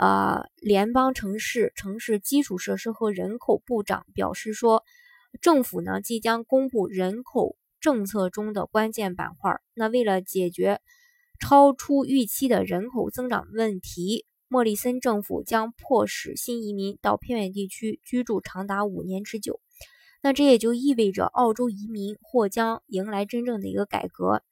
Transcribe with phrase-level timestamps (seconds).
[0.00, 4.82] 呃，联邦城市城市基础设施和人口部长表示说，
[5.42, 9.60] 政府呢即将公布人口政策中的关键板块。
[9.74, 10.80] 那为了解决
[11.38, 19.60] 超出预期的人口增长问题，莫里森政府将迫使新移民到偏远地区居住长达五年之久。
[20.22, 24.42] 那这也就意味着澳洲移民或将迎来真正的一个改革。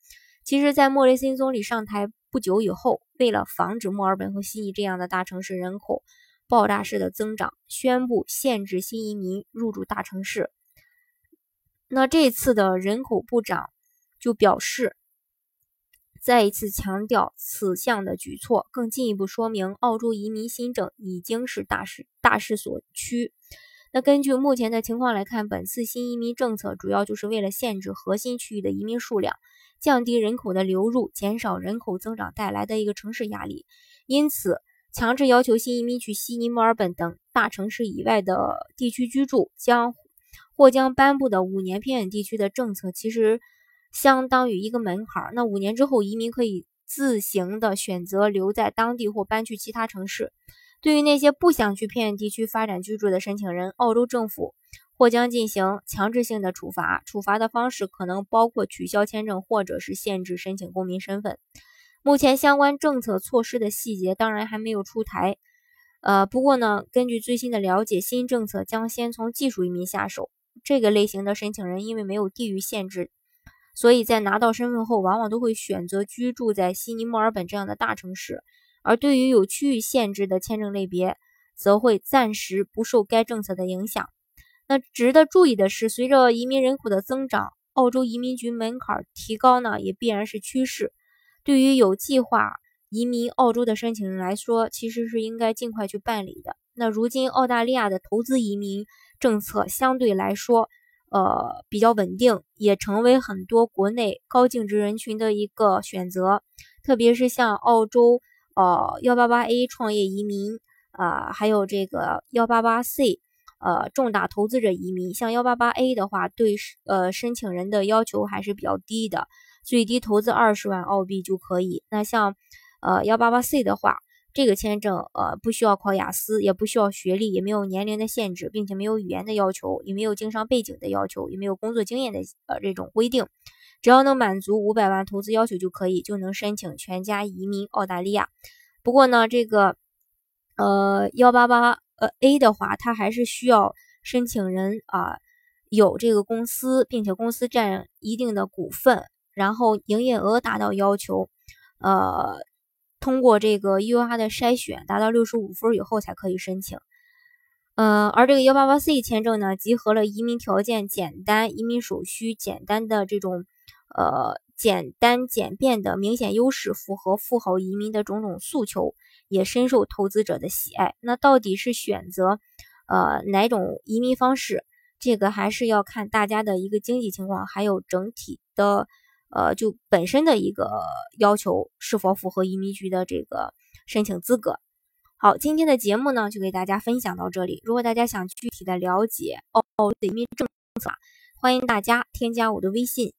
[0.45, 2.13] 其实，在莫里森总理上台。
[2.31, 6.03] 不久以后，为了防止墨尔本和悉尼这样的大城市人口
[6.47, 10.51] 爆炸式的增长，宣布限制新移民入住大城市。
[11.89, 13.71] 那这次的人口部长
[14.21, 14.95] 就表示，
[16.21, 23.33] 再一次强调此项的举措，更进一步说明澳洲移民新政已经是大势大势所趋。
[23.93, 29.35] 那根据目前的情况来看，本次新移民政策主要就是为了限制核心区域的移民数量。
[29.81, 33.65] 降低人口的流入，减少人口增长带来的一个城市压力。
[34.07, 34.61] 因此，
[34.93, 39.95] 强制要求新移民去悉尼、墨尔本等大城市以外的地区居住，将
[40.57, 43.41] 或将颁布的五年偏远地区的政策，其实
[43.93, 45.31] 相当于一个门槛。
[45.33, 50.33] 那五年之后，移民可以自行的选择留在当地或搬去其他城市。
[50.81, 54.55] 对于那些不想去偏远地区发展居住的申请人，澳洲政府。
[55.01, 61.39] 或将进行强制性的处罚，处罚的方式可能包括取消签证，或者是限制申请公民身份。
[62.03, 65.37] 目前相关政策措施的细节当然还没有出台，
[66.01, 70.31] 呃，不过呢，根据最新的了解，新政策将先从技术移民下手。
[70.65, 73.13] 这个类型的申请人因为没有地域限制，
[73.77, 78.43] 所以在拿到身份后，往往都会选择居住在悉尼、墨尔本这样的大城市。
[78.89, 81.19] 而对于有区域限制的签证类别，
[81.55, 84.09] 则会暂时不受该政策的影响。
[84.67, 90.95] 那值得注意的是，随着移民人口的增长，澳洲移民局门槛提高呢，也必然是趋势。
[91.45, 92.53] 对于有计划
[92.89, 96.57] 移民澳洲的申请人来说，其实是应该尽快去办理的。
[96.73, 98.87] 那如今澳大利亚的投资移民
[99.21, 100.71] 政策相对来说，
[101.11, 106.43] 呃，比较稳定，也成为很多国内高净值人群的一个选择。
[106.83, 108.23] 特别是像澳洲
[108.59, 110.59] 呃幺八八 A 创业移民
[110.91, 113.21] 啊，还有这个幺八八 C。
[113.61, 116.55] 呃，重大投资者移民，像幺八八 A 的话，对
[116.87, 119.27] 呃申请人的要求还是比较低的，
[119.65, 121.83] 最低投资二十万澳币就可以。
[121.91, 122.37] 那像
[122.81, 123.97] 呃幺八八 C 的话，
[124.33, 133.27] 这个签证呃不需要考雅思，也不需要学历，也没有年龄的限制，并且没有语言的要求，也没有经商背景的要求，也没有工作经验的呃这种规定，
[133.83, 138.29] 只要能满足五百万投资要求就可以，就能申请全家移民澳大利亚。
[138.83, 139.77] 不过呢，这个
[140.57, 141.79] 呃幺八八。
[142.01, 143.75] 呃，A 的话，它还是需要
[144.05, 145.19] 申请人啊
[145.69, 149.03] 有这个公司，并且公司占一定的股份，
[149.33, 151.29] 然后营业额达到要求，
[151.81, 152.37] 呃，
[153.01, 156.79] 通过这个 UR 的筛选达到六十五分以后才可以申请。
[157.75, 163.45] 呃，而这个幺八八 C 签证呢，集合了移民条件简单、移民手续简单的这种
[163.99, 168.95] 呃简单简便的明显优势，符合富豪移民的种种诉求。
[169.31, 170.95] 也深受投资者的喜爱。
[171.01, 172.41] 那到底是选择，
[172.87, 174.65] 呃，哪种移民方式？
[174.99, 178.89] 这个还是要看大家的一个经济情况，还有整体的，
[179.29, 180.71] 呃，就本身的一个
[181.19, 183.53] 要求是否符合移民局的这个
[183.87, 184.59] 申请资格。
[185.19, 187.61] 好，今天的节目呢，就给大家分享到这里。
[187.65, 190.49] 如果大家想具体的了解澳洲移民政
[190.81, 190.91] 策，
[191.39, 193.13] 欢迎大家添加我的微信